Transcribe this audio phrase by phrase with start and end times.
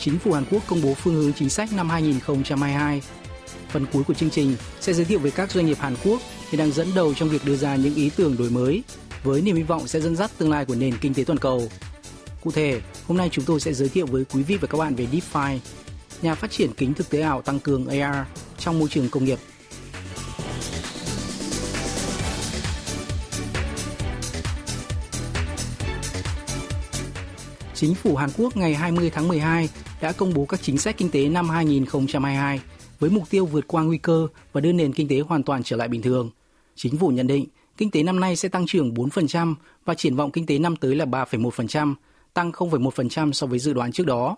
[0.00, 3.02] Chính phủ Hàn Quốc công bố phương hướng chính sách năm 2022.
[3.68, 6.58] Phần cuối của chương trình sẽ giới thiệu về các doanh nghiệp Hàn Quốc hiện
[6.58, 8.82] đang dẫn đầu trong việc đưa ra những ý tưởng đổi mới
[9.22, 11.68] với niềm hy vọng sẽ dẫn dắt tương lai của nền kinh tế toàn cầu.
[12.42, 14.94] Cụ thể, hôm nay chúng tôi sẽ giới thiệu với quý vị và các bạn
[14.94, 15.58] về DeepFi,
[16.22, 18.26] nhà phát triển kính thực tế ảo tăng cường AR
[18.58, 19.38] trong môi trường công nghiệp.
[27.80, 29.68] Chính phủ Hàn Quốc ngày 20 tháng 12
[30.00, 32.60] đã công bố các chính sách kinh tế năm 2022
[32.98, 35.76] với mục tiêu vượt qua nguy cơ và đưa nền kinh tế hoàn toàn trở
[35.76, 36.30] lại bình thường.
[36.74, 40.30] Chính phủ nhận định kinh tế năm nay sẽ tăng trưởng 4% và triển vọng
[40.30, 41.94] kinh tế năm tới là 3,1%,
[42.34, 44.36] tăng 0,1% so với dự đoán trước đó.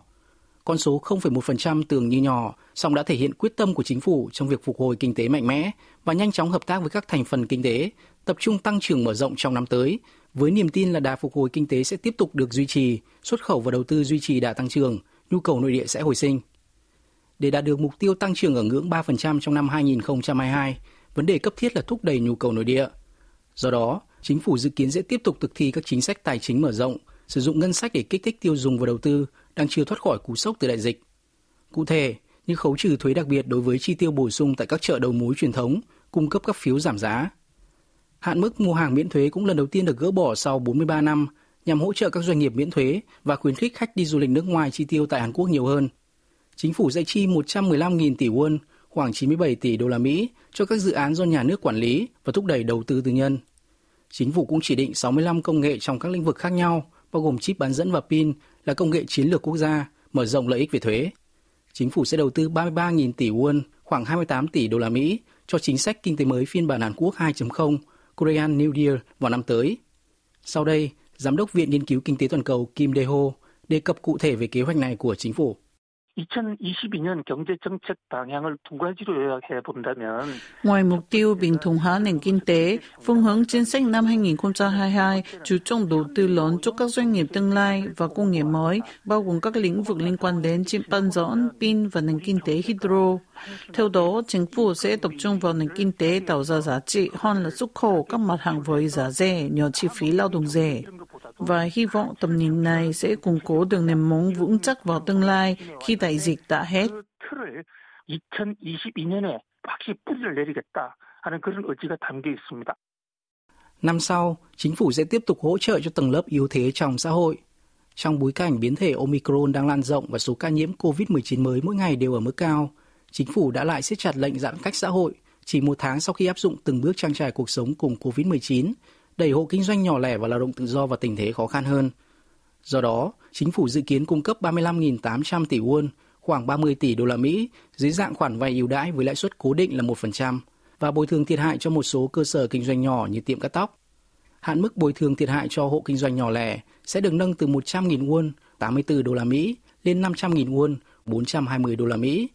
[0.65, 4.29] Con số 0,1% tưởng như nhỏ, song đã thể hiện quyết tâm của chính phủ
[4.33, 5.71] trong việc phục hồi kinh tế mạnh mẽ
[6.05, 7.91] và nhanh chóng hợp tác với các thành phần kinh tế,
[8.25, 9.99] tập trung tăng trưởng mở rộng trong năm tới,
[10.35, 13.01] với niềm tin là đà phục hồi kinh tế sẽ tiếp tục được duy trì,
[13.23, 14.99] xuất khẩu và đầu tư duy trì đà tăng trưởng,
[15.31, 16.41] nhu cầu nội địa sẽ hồi sinh.
[17.39, 20.79] Để đạt được mục tiêu tăng trưởng ở ngưỡng 3% trong năm 2022,
[21.15, 22.87] vấn đề cấp thiết là thúc đẩy nhu cầu nội địa.
[23.55, 26.39] Do đó, chính phủ dự kiến sẽ tiếp tục thực thi các chính sách tài
[26.39, 26.97] chính mở rộng,
[27.29, 30.01] sử dụng ngân sách để kích thích tiêu dùng và đầu tư đang chưa thoát
[30.01, 31.03] khỏi cú sốc từ đại dịch.
[31.73, 32.15] Cụ thể,
[32.47, 34.99] như khấu trừ thuế đặc biệt đối với chi tiêu bổ sung tại các chợ
[34.99, 37.31] đầu mối truyền thống, cung cấp các phiếu giảm giá.
[38.23, 41.01] Hạn mức mua hàng miễn thuế cũng lần đầu tiên được gỡ bỏ sau 43
[41.01, 41.27] năm
[41.67, 44.31] nhằm hỗ trợ các doanh nghiệp miễn thuế và khuyến khích khách đi du lịch
[44.31, 45.89] nước ngoài chi tiêu tại Hàn Quốc nhiều hơn.
[46.57, 50.79] Chính phủ sẽ chi 115.000 tỷ won, khoảng 97 tỷ đô la Mỹ cho các
[50.79, 53.39] dự án do nhà nước quản lý và thúc đẩy đầu tư tư nhân.
[54.11, 57.23] Chính phủ cũng chỉ định 65 công nghệ trong các lĩnh vực khác nhau, bao
[57.23, 58.33] gồm chip bán dẫn và pin
[58.65, 61.11] là công nghệ chiến lược quốc gia, mở rộng lợi ích về thuế.
[61.73, 65.59] Chính phủ sẽ đầu tư 33.000 tỷ won, khoảng 28 tỷ đô la Mỹ cho
[65.59, 67.79] chính sách kinh tế mới phiên bản Hàn Quốc 2.0,
[68.17, 69.77] Korean New Deal vào năm tới.
[70.45, 73.33] Sau đây, Giám đốc Viện Nghiên cứu Kinh tế Toàn cầu Kim Dae-ho
[73.69, 75.57] đề cập cụ thể về kế hoạch này của chính phủ.
[76.18, 80.26] 2022년 경제 정책 방향을 두 가지로 요약해 본다면
[80.64, 85.24] Ngoài mục tiêu bình thường hóa nền kinh tế, phương hướng chính sách năm 2022
[85.44, 88.82] chú trọng đầu tư lớn cho các doanh nghiệp tương lai và công nghệ mới,
[89.06, 92.40] bao gồm các lĩnh vực liên quan đến chip bán dẫn, pin và nền kinh
[92.46, 93.18] tế hydro.
[93.74, 97.10] Theo đó, chính phủ sẽ tập trung vào nền kinh tế tạo ra giá trị
[97.14, 100.48] hơn là xuất khẩu các mặt hàng với giá rẻ nhờ chi phí lao động
[100.48, 100.82] rẻ
[101.47, 105.01] và hy vọng tầm nhìn này sẽ củng cố được nền móng vững chắc vào
[105.01, 106.91] tương lai khi đại dịch đã hết.
[113.83, 116.99] Năm sau, chính phủ sẽ tiếp tục hỗ trợ cho tầng lớp yếu thế trong
[116.99, 117.39] xã hội.
[117.95, 121.61] Trong bối cảnh biến thể Omicron đang lan rộng và số ca nhiễm COVID-19 mới
[121.63, 122.71] mỗi ngày đều ở mức cao,
[123.11, 125.15] chính phủ đã lại siết chặt lệnh giãn cách xã hội
[125.45, 128.73] chỉ một tháng sau khi áp dụng từng bước trang trải cuộc sống cùng COVID-19
[129.17, 131.47] đẩy hộ kinh doanh nhỏ lẻ và lao động tự do vào tình thế khó
[131.47, 131.91] khăn hơn.
[132.65, 135.89] Do đó, chính phủ dự kiến cung cấp 35.800 tỷ won,
[136.21, 139.39] khoảng 30 tỷ đô la Mỹ, dưới dạng khoản vay ưu đãi với lãi suất
[139.39, 140.39] cố định là 1%
[140.81, 143.41] và bồi thường thiệt hại cho một số cơ sở kinh doanh nhỏ như tiệm
[143.41, 143.79] cắt tóc.
[144.41, 147.35] Hạn mức bồi thường thiệt hại cho hộ kinh doanh nhỏ lẻ sẽ được nâng
[147.35, 152.29] từ 100.000 won, 84 đô la Mỹ lên 500.000 won, 420 đô la Mỹ.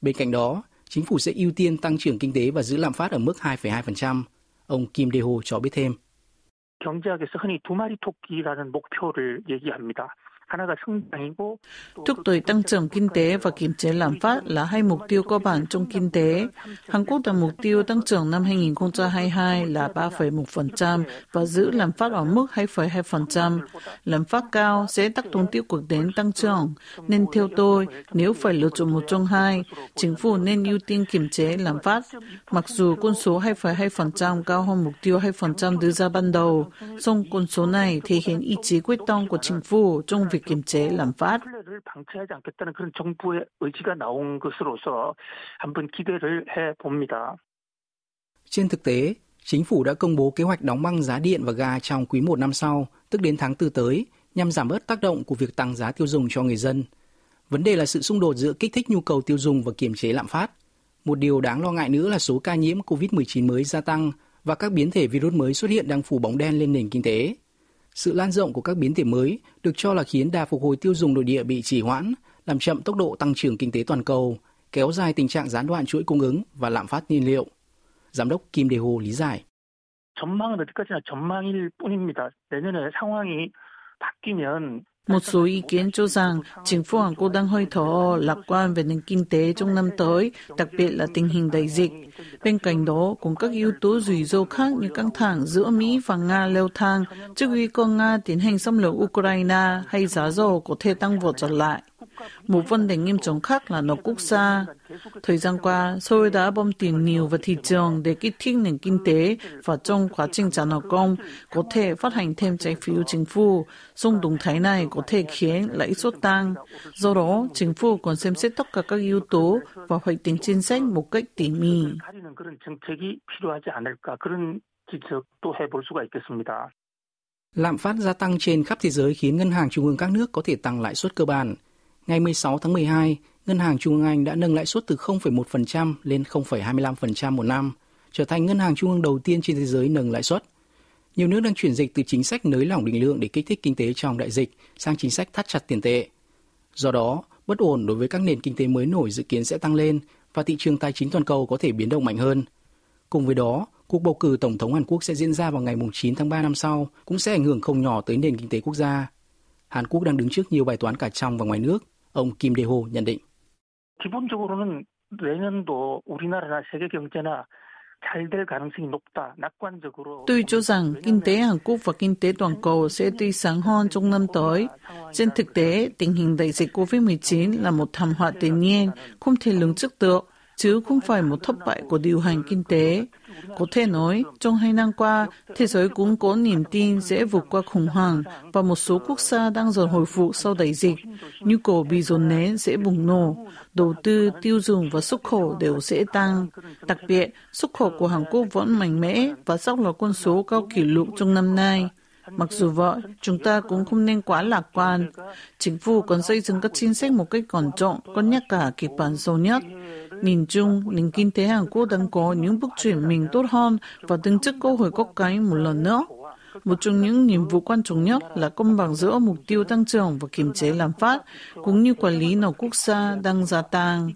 [0.00, 2.92] Bên cạnh đó, chính phủ sẽ ưu tiên tăng trưởng kinh tế và giữ lạm
[2.92, 4.22] phát ở mức 2,2%.
[4.66, 5.94] Ông Kim Dae-ho cho biết thêm.
[6.80, 10.14] 경제학에서 흔히 두 마리 토끼라는 목표를 얘기합니다.
[12.06, 15.22] Thúc đẩy tăng trưởng kinh tế và kiềm chế lạm phát là hai mục tiêu
[15.22, 16.46] cơ bản trong kinh tế.
[16.88, 22.12] Hàn Quốc đặt mục tiêu tăng trưởng năm 2022 là 3,1% và giữ lạm phát
[22.12, 23.60] ở mức 2,2%.
[24.04, 26.74] Lạm phát cao sẽ tác động tiêu cực đến tăng trưởng,
[27.08, 29.64] nên theo tôi, nếu phải lựa chọn một trong hai,
[29.96, 32.02] chính phủ nên ưu tiên kiềm chế lạm phát.
[32.50, 36.70] Mặc dù con số 2,2% cao hơn mục tiêu 2% đưa ra ban đầu,
[37.00, 40.37] song con số này thể hiện ý chí quyết tâm của chính phủ trong việc
[40.45, 41.41] kiềm chế lạm phát.
[41.41, 45.15] 플레를 방치하지 않겠다는 그런 정부의 의지가 나온 것으로서
[45.59, 47.35] 한번 기대를 해 봅니다.
[48.49, 49.13] Trên thực tế,
[49.43, 52.21] chính phủ đã công bố kế hoạch đóng băng giá điện và ga trong quý
[52.21, 54.05] 1 năm sau, tức đến tháng 4 tới,
[54.35, 56.83] nhằm giảm bớt tác động của việc tăng giá tiêu dùng cho người dân.
[57.49, 59.93] Vấn đề là sự xung đột giữa kích thích nhu cầu tiêu dùng và kiềm
[59.93, 60.51] chế lạm phát.
[61.05, 64.11] Một điều đáng lo ngại nữa là số ca nhiễm COVID-19 mới gia tăng
[64.43, 67.01] và các biến thể virus mới xuất hiện đang phủ bóng đen lên nền kinh
[67.01, 67.35] tế.
[67.97, 70.75] Sự lan rộng của các biến thể mới được cho là khiến đà phục hồi
[70.75, 72.13] tiêu dùng nội địa bị trì hoãn,
[72.45, 74.37] làm chậm tốc độ tăng trưởng kinh tế toàn cầu,
[74.71, 77.47] kéo dài tình trạng gián đoạn chuỗi cung ứng và lạm phát nhiên liệu.
[78.11, 79.43] Giám đốc Kim Dae-ho lý giải.
[80.15, 82.29] 전망은 어디까지나 전망일 뿐입니다.
[82.51, 83.51] 내년에 상황이
[83.99, 88.38] 바뀌면 một số ý kiến cho rằng chính phủ Hàn Quốc đang hơi thở lạc
[88.46, 91.92] quan về nền kinh tế trong năm tới, đặc biệt là tình hình đại dịch.
[92.44, 96.00] Bên cạnh đó, cũng các yếu tố rủi ro khác như căng thẳng giữa Mỹ
[96.06, 97.04] và Nga leo thang
[97.36, 101.20] trước nguy cơ Nga tiến hành xâm lược Ukraine hay giá dầu có thể tăng
[101.20, 101.82] vọt trở lại.
[102.46, 104.66] Một vấn đề nghiêm trọng khác là nó quốc gia.
[105.22, 108.78] Thời gian qua, Seoul đã bơm tiền nhiều vào thị trường để kích thích nền
[108.78, 111.16] kinh tế và trong quá trình trả nợ công
[111.50, 113.66] có thể phát hành thêm trái phiếu chính phủ.
[113.96, 116.54] Xung động thái này có thể khiến lãi suất tăng.
[116.94, 120.38] Do đó, chính phủ còn xem xét tất cả các yếu tố và hoạch định
[120.42, 121.84] chính sách một cách tỉ mỉ.
[127.54, 130.32] Lạm phát gia tăng trên khắp thế giới khiến ngân hàng trung ương các nước
[130.32, 131.54] có thể tăng lãi suất cơ bản.
[132.08, 133.16] Ngày 16 tháng 12,
[133.46, 137.72] Ngân hàng Trung ương Anh đã nâng lãi suất từ 0,1% lên 0,25% một năm,
[138.12, 140.42] trở thành ngân hàng trung ương đầu tiên trên thế giới nâng lãi suất.
[141.16, 143.62] Nhiều nước đang chuyển dịch từ chính sách nới lỏng định lượng để kích thích
[143.62, 146.08] kinh tế trong đại dịch sang chính sách thắt chặt tiền tệ.
[146.74, 149.58] Do đó, bất ổn đối với các nền kinh tế mới nổi dự kiến sẽ
[149.58, 150.00] tăng lên
[150.34, 152.44] và thị trường tài chính toàn cầu có thể biến động mạnh hơn.
[153.10, 155.76] Cùng với đó, cuộc bầu cử Tổng thống Hàn Quốc sẽ diễn ra vào ngày
[155.92, 158.60] 9 tháng 3 năm sau cũng sẽ ảnh hưởng không nhỏ tới nền kinh tế
[158.60, 159.10] quốc gia.
[159.68, 161.84] Hàn Quốc đang đứng trước nhiều bài toán cả trong và ngoài nước,
[162.17, 163.19] ông Kim Dae-ho nhận định.
[164.03, 164.83] 기본적으로는
[165.21, 167.45] 내년도 우리나라나 세계 경제나
[170.27, 173.61] Tôi cho rằng kinh tế Hàn Quốc và kinh tế toàn cầu sẽ tươi sáng
[173.61, 174.67] hơn trong năm tới.
[175.11, 178.89] Trên thực tế, tình hình đại dịch COVID-19 là một thảm họa tự nhiên,
[179.19, 182.64] không thể lường trước được, chứ không phải một thất bại của điều hành kinh
[182.64, 183.06] tế.
[183.58, 185.26] Có thể nói, trong hai năm qua,
[185.56, 188.22] thế giới cũng có niềm tin sẽ vượt qua khủng hoảng
[188.52, 190.96] và một số quốc gia đang dần hồi phục sau đại dịch.
[191.40, 195.56] Nhu cầu bị dồn nén sẽ bùng nổ, đầu tư, tiêu dùng và xuất khẩu
[195.60, 196.46] đều sẽ tăng.
[196.86, 200.42] Đặc biệt, xuất khẩu của Hàn Quốc vẫn mạnh mẽ và sắp là con số
[200.42, 201.88] cao kỷ lục trong năm nay.
[202.36, 205.10] Mặc dù vậy, chúng ta cũng không nên quá lạc quan.
[205.58, 208.72] Chính phủ còn xây dựng các chính sách một cách cẩn trọng, cân nhắc cả
[208.76, 209.62] kịch bản xấu nhất.
[210.22, 213.78] Nhìn chung, nền kinh tế Hàn Quốc đang có những bước chuyển mình tốt hơn
[214.00, 216.06] và tính chất cơ hội quốc cái một lần nữa.
[216.64, 219.84] Một trong những nhiệm vụ quan trọng nhất là công bằng giữa mục tiêu tăng
[219.84, 221.22] trưởng và kiềm chế lạm phát,
[221.54, 224.10] cũng như quản lý nợ quốc gia đang gia tăng.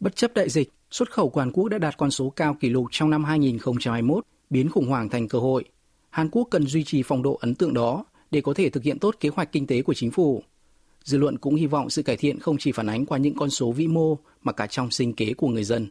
[0.00, 2.68] Bất chấp đại dịch, xuất khẩu của Hàn Quốc đã đạt con số cao kỷ
[2.68, 5.64] lục trong năm 2021, biến khủng hoảng thành cơ hội.
[6.10, 8.98] Hàn Quốc cần duy trì phong độ ấn tượng đó để có thể thực hiện
[8.98, 10.42] tốt kế hoạch kinh tế của chính phủ.
[11.04, 13.50] Dư luận cũng hy vọng sự cải thiện không chỉ phản ánh qua những con
[13.50, 15.88] số vĩ mô mà cả trong sinh kế của người dân.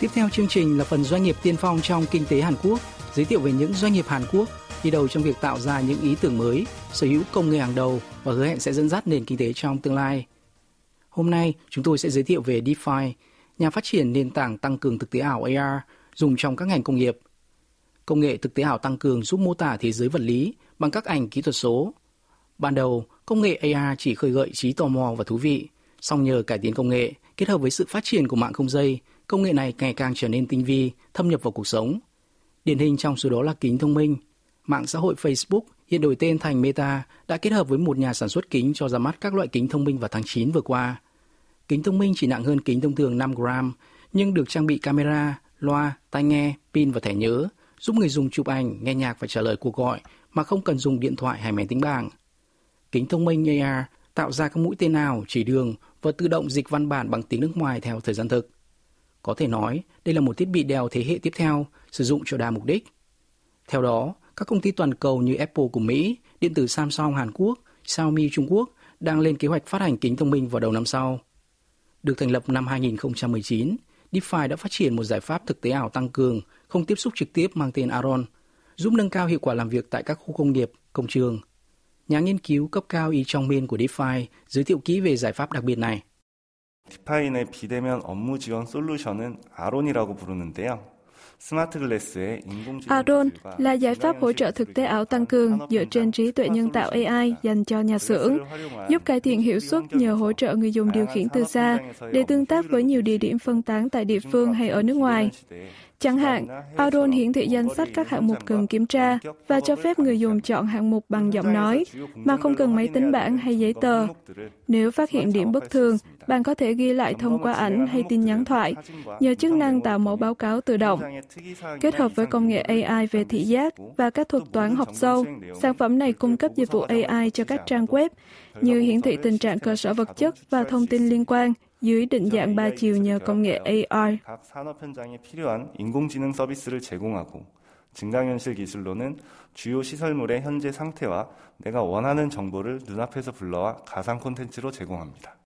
[0.00, 2.80] Tiếp theo chương trình là phần doanh nghiệp tiên phong trong kinh tế Hàn Quốc,
[3.14, 4.48] giới thiệu về những doanh nghiệp Hàn Quốc
[4.84, 7.74] đi đầu trong việc tạo ra những ý tưởng mới, sở hữu công nghệ hàng
[7.74, 10.26] đầu và hứa hẹn sẽ dẫn dắt nền kinh tế trong tương lai.
[11.08, 13.12] Hôm nay, chúng tôi sẽ giới thiệu về DeFi,
[13.58, 15.80] nhà phát triển nền tảng tăng cường thực tế ảo AR
[16.14, 17.18] dùng trong các ngành công nghiệp.
[18.06, 20.90] Công nghệ thực tế ảo tăng cường giúp mô tả thế giới vật lý bằng
[20.90, 21.94] các ảnh kỹ thuật số.
[22.58, 25.68] Ban đầu, công nghệ AR chỉ khơi gợi trí tò mò và thú vị,
[26.00, 28.68] song nhờ cải tiến công nghệ kết hợp với sự phát triển của mạng không
[28.68, 31.98] dây, công nghệ này ngày càng trở nên tinh vi, thâm nhập vào cuộc sống.
[32.64, 34.16] Điển hình trong số đó là kính thông minh.
[34.66, 38.14] Mạng xã hội Facebook hiện đổi tên thành Meta đã kết hợp với một nhà
[38.14, 40.60] sản xuất kính cho ra mắt các loại kính thông minh vào tháng 9 vừa
[40.60, 41.00] qua.
[41.68, 43.72] Kính thông minh chỉ nặng hơn kính thông thường 5 gram,
[44.12, 47.48] nhưng được trang bị camera, loa, tai nghe, pin và thẻ nhớ,
[47.80, 50.00] giúp người dùng chụp ảnh, nghe nhạc và trả lời cuộc gọi
[50.32, 52.10] mà không cần dùng điện thoại hay máy tính bảng.
[52.92, 53.84] Kính thông minh AR
[54.14, 57.22] tạo ra các mũi tên ảo, chỉ đường và tự động dịch văn bản bằng
[57.22, 58.50] tiếng nước ngoài theo thời gian thực.
[59.22, 62.22] Có thể nói, đây là một thiết bị đeo thế hệ tiếp theo, sử dụng
[62.26, 62.86] cho đa mục đích.
[63.68, 67.30] Theo đó, các công ty toàn cầu như Apple của Mỹ, điện tử Samsung Hàn
[67.34, 68.70] Quốc, Xiaomi Trung Quốc
[69.00, 71.20] đang lên kế hoạch phát hành kính thông minh vào đầu năm sau.
[72.03, 73.75] Được thành lập năm 2019,
[74.11, 77.13] DeFi đã phát triển một giải pháp thực tế ảo tăng cường, không tiếp xúc
[77.15, 78.25] trực tiếp mang tên Aron,
[78.75, 81.39] giúp nâng cao hiệu quả làm việc tại các khu công nghiệp, công trường.
[82.07, 85.33] Nhà nghiên cứu cấp cao Y Trong Min của DeFi giới thiệu kỹ về giải
[85.33, 86.01] pháp đặc biệt này.
[86.89, 90.83] 디파인의 비대면 업무 지원 솔루션은 아론이라고 부르는데요.
[92.86, 93.28] Aron
[93.58, 96.70] là giải pháp hỗ trợ thực tế ảo tăng cường dựa trên trí tuệ nhân
[96.70, 98.38] tạo AI dành cho nhà xưởng,
[98.88, 101.78] giúp cải thiện hiệu suất nhờ hỗ trợ người dùng điều khiển từ xa
[102.12, 104.94] để tương tác với nhiều địa điểm phân tán tại địa phương hay ở nước
[104.94, 105.30] ngoài.
[106.00, 109.76] Chẳng hạn, Aaron hiển thị danh sách các hạng mục cần kiểm tra và cho
[109.76, 113.38] phép người dùng chọn hạng mục bằng giọng nói mà không cần máy tính bảng
[113.38, 114.06] hay giấy tờ.
[114.68, 115.96] Nếu phát hiện điểm bất thường,
[116.28, 118.74] bạn có thể ghi lại thông qua ảnh hay tin nhắn thoại
[119.20, 121.00] nhờ chức năng tạo mẫu báo cáo tự động.
[121.80, 125.24] Kết hợp với công nghệ AI về thị giác và các thuật toán học sâu,
[125.62, 128.08] sản phẩm này cung cấp dịch vụ AI cho các trang web
[128.60, 132.05] như hiển thị tình trạng cơ sở vật chất và thông tin liên quan dưới
[132.05, 133.59] định dạng ba chiều nhờ công nghệ
[133.89, 134.17] AR.
[134.25, 137.45] 각 산업 현장에 필요한 인공지능 서비스를 제공하고
[137.93, 139.17] 증강현실 기술로는
[139.53, 145.37] 주요 시설물의 현재 상태와 내가 원하는 정보를 눈앞에서 불러와 가상 콘텐츠로 제공합니다.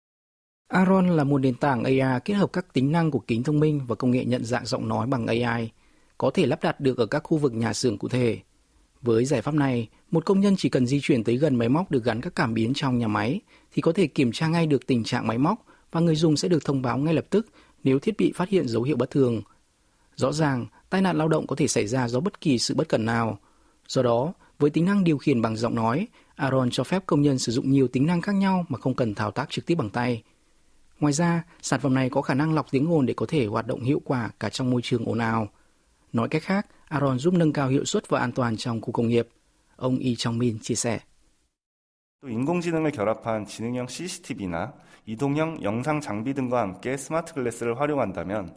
[0.70, 3.82] Aaron là một nền tảng AR kết hợp các tính năng của kính thông minh
[3.88, 5.72] và công nghệ nhận dạng giọng nói bằng AI,
[6.18, 8.40] có thể lắp đặt được ở các khu vực nhà xưởng cụ thể.
[9.02, 11.92] Với giải pháp này, một công nhân chỉ cần di chuyển tới gần máy móc
[11.92, 14.88] được gắn các cảm biến trong nhà máy thì có thể kiểm tra ngay được
[14.88, 17.48] tình trạng máy móc và người dùng sẽ được thông báo ngay lập tức
[17.84, 19.42] nếu thiết bị phát hiện dấu hiệu bất thường.
[20.16, 22.90] Rõ ràng, tai nạn lao động có thể xảy ra do bất kỳ sự bất
[22.90, 23.40] cẩn nào.
[23.88, 27.40] Do đó, với tính năng điều khiển bằng giọng nói, Aaron cho phép công nhân
[27.40, 29.90] sử dụng nhiều tính năng khác nhau mà không cần thao tác trực tiếp bằng
[29.90, 30.24] tay.
[31.00, 33.68] Ngoài ra, sản phẩm này có khả năng lọc tiếng ồn để có thể hoạt
[33.68, 35.48] động hiệu quả cả trong môi trường ồn ào.
[36.14, 39.08] Nói cách khác, Aaron giúp nâng cao hiệu suất và an toàn trong khu công
[39.08, 39.28] nghiệp.
[39.76, 41.00] Ông Yi Chong-min chia sẻ.
[42.20, 44.74] 또 인공지능을 결합한 지능형 CCTV나
[45.06, 48.56] 이동형 영상 장비 등과 함께 스마트 글래스를 활용한다면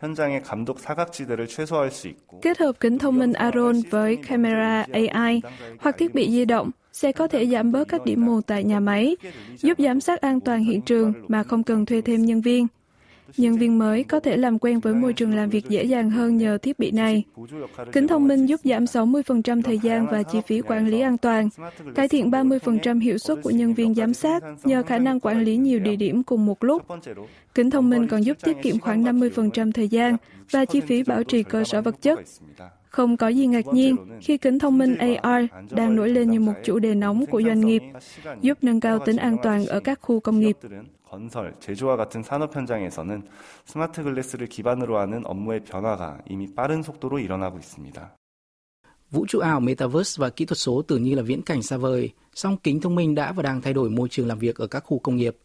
[0.00, 5.42] 현장의 감독 사각지대를 최소화할 수 있고 Kết hợp kính thông minh Aaron với camera AI
[5.80, 8.80] hoặc thiết bị di động sẽ có thể giảm bớt các điểm mù tại nhà
[8.80, 9.16] máy,
[9.56, 12.66] giúp giám sát an toàn hiện trường mà không cần thuê thêm nhân viên.
[13.37, 16.37] Nhân viên mới có thể làm quen với môi trường làm việc dễ dàng hơn
[16.37, 17.23] nhờ thiết bị này.
[17.91, 21.49] Kính thông minh giúp giảm 60% thời gian và chi phí quản lý an toàn,
[21.95, 25.57] cải thiện 30% hiệu suất của nhân viên giám sát nhờ khả năng quản lý
[25.57, 26.83] nhiều địa điểm cùng một lúc.
[27.55, 30.17] Kính thông minh còn giúp tiết kiệm khoảng 50% thời gian
[30.51, 32.19] và chi phí bảo trì cơ sở vật chất.
[32.96, 36.52] Không có gì ngạc nhiên khi kính thông minh AR đang nổi lên như một
[36.64, 37.82] chủ đề nóng của doanh nghiệp,
[38.40, 40.56] giúp nâng cao tính an toàn ở các khu công nghiệp.
[41.12, 43.22] 건설, 제조와 같은 산업 현장에서는
[43.66, 48.16] 스마트 글래스를 기반으로 하는 업무의 변화가 이미 빠른 속도로 일어나고 있습니다.
[49.10, 52.10] Vũ trụ ảo Metaverse và kỹ thuật số tưởng như là viễn cảnh xa vời,
[52.34, 54.84] song kính thông minh đã và đang thay đổi môi trường làm việc ở các
[54.84, 55.36] khu công nghiệp.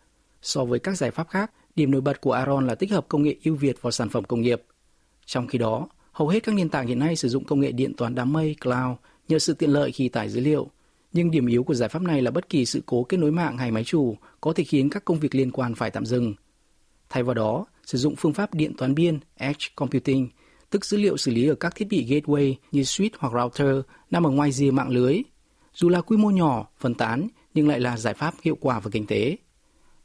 [0.41, 3.23] So với các giải pháp khác, điểm nổi bật của Aaron là tích hợp công
[3.23, 4.63] nghệ ưu việt vào sản phẩm công nghiệp.
[5.25, 7.94] Trong khi đó, hầu hết các nền tảng hiện nay sử dụng công nghệ điện
[7.96, 8.96] toán đám mây cloud
[9.28, 10.70] nhờ sự tiện lợi khi tải dữ liệu.
[11.12, 13.58] Nhưng điểm yếu của giải pháp này là bất kỳ sự cố kết nối mạng
[13.58, 16.34] hay máy chủ có thể khiến các công việc liên quan phải tạm dừng.
[17.08, 20.28] Thay vào đó, sử dụng phương pháp điện toán biên Edge Computing,
[20.70, 23.76] tức dữ liệu xử lý ở các thiết bị gateway như switch hoặc router
[24.10, 25.22] nằm ở ngoài rìa mạng lưới.
[25.74, 28.90] Dù là quy mô nhỏ, phân tán, nhưng lại là giải pháp hiệu quả và
[28.90, 29.36] kinh tế.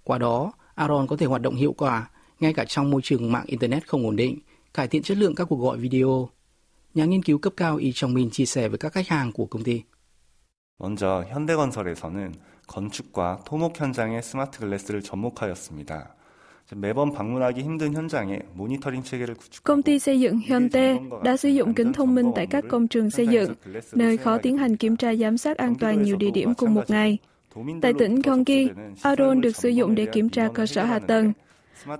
[0.03, 2.09] Qua đó, Aaron có thể hoạt động hiệu quả
[2.39, 4.39] ngay cả trong môi trường mạng Internet không ổn định,
[4.74, 6.28] cải thiện chất lượng các cuộc gọi video.
[6.94, 9.46] Nhà nghiên cứu cấp cao Y Trong Min chia sẻ với các khách hàng của
[9.46, 9.82] công ty.
[10.78, 12.32] 먼저 현대건설에서는
[12.66, 16.16] 건축과 토목 현장의 스마트 글래스를 접목하였습니다.
[16.74, 19.64] 매번 방문하기 힘든 현장에 모니터링 체계를 구축.
[19.64, 23.10] Công ty xây dựng Hyundai đã sử dụng kính thông minh tại các công trường
[23.10, 23.54] xây dựng,
[23.92, 26.90] nơi khó tiến hành kiểm tra giám sát an toàn nhiều địa điểm cùng một
[26.90, 27.18] ngày.
[27.82, 28.70] Tại tỉnh Gyeonggi,
[29.02, 31.32] Aaron được sử dụng để kiểm tra cơ sở hạ tầng,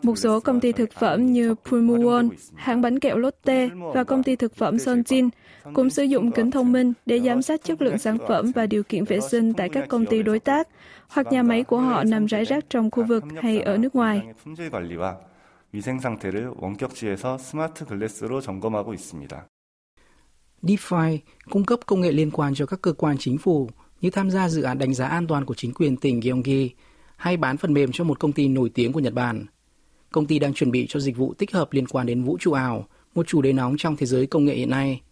[0.02, 4.37] một số công ty thực phẩm như Pulmuon, hãng bánh kẹo Lotte và công ty
[4.37, 5.28] thực phẩm Sonjin
[5.75, 8.82] cũng sử dụng kính thông minh để giám sát chất lượng sản phẩm và điều
[8.82, 10.68] kiện vệ sinh tại các công ty đối tác
[11.08, 14.22] hoặc nhà máy của họ nằm rải rác trong khu vực hay ở nước ngoài.
[15.72, 19.49] 위생 상태를 원격지에서 스마트 글래스로 점검하고 있습니다.
[20.62, 21.18] DeFi
[21.50, 23.70] cung cấp công nghệ liên quan cho các cơ quan chính phủ
[24.00, 26.70] như tham gia dự án đánh giá an toàn của chính quyền tỉnh Gyeonggi
[27.16, 29.46] hay bán phần mềm cho một công ty nổi tiếng của Nhật Bản.
[30.16, 32.52] Công ty đang chuẩn bị cho dịch vụ tích hợp liên quan đến vũ trụ
[32.52, 35.02] ảo, một chủ đề nóng trong thế giới công nghệ hiện nay.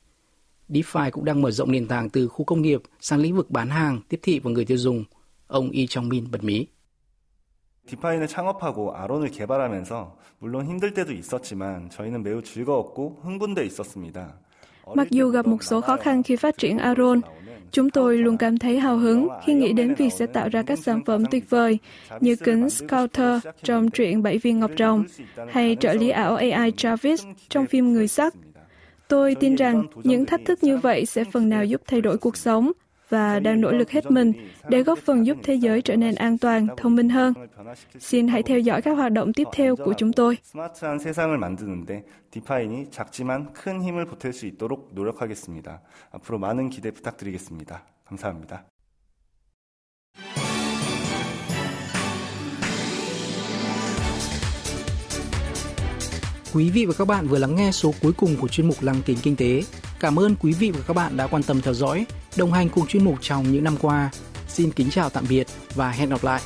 [0.68, 3.70] DeFi cũng đang mở rộng nền tảng từ khu công nghiệp sang lĩnh vực bán
[3.70, 5.04] hàng, tiếp thị và người tiêu dùng.
[5.46, 6.66] Ông Yi Chong-min bật mí.
[7.90, 14.38] 디파인을 창업하고 아론을 개발하면서 물론 힘들 때도 있었지만 저희는 매우 즐거웠고 흥분돼 있었습니다.
[14.94, 17.20] Mặc dù gặp một số khó khăn khi phát triển Aron,
[17.71, 20.79] chúng tôi luôn cảm thấy hào hứng khi nghĩ đến việc sẽ tạo ra các
[20.79, 21.79] sản phẩm tuyệt vời,
[22.19, 25.03] như kính Scouter trong truyện Bảy viên ngọc rồng,
[25.49, 28.33] hay trợ lý ảo AI Travis trong phim Người sắc.
[29.07, 32.37] Tôi tin rằng những thách thức như vậy sẽ phần nào giúp thay đổi cuộc
[32.37, 32.71] sống
[33.09, 34.33] và đang nỗ lực hết mình
[34.69, 37.33] để góp phần giúp thế giới trở nên an toàn, thông minh hơn.
[37.99, 40.37] Xin hãy theo dõi các hoạt động tiếp theo của chúng tôi.
[56.53, 59.01] Quý vị và các bạn vừa lắng nghe số cuối cùng của chuyên mục Lăng
[59.05, 59.61] kính kinh tế
[59.99, 62.05] Cảm ơn quý vị và các bạn đã quan tâm theo dõi,
[62.37, 64.09] đồng hành cùng chuyên mục trong những năm qua.
[64.47, 66.41] Xin kính chào tạm biệt và hẹn gặp lại.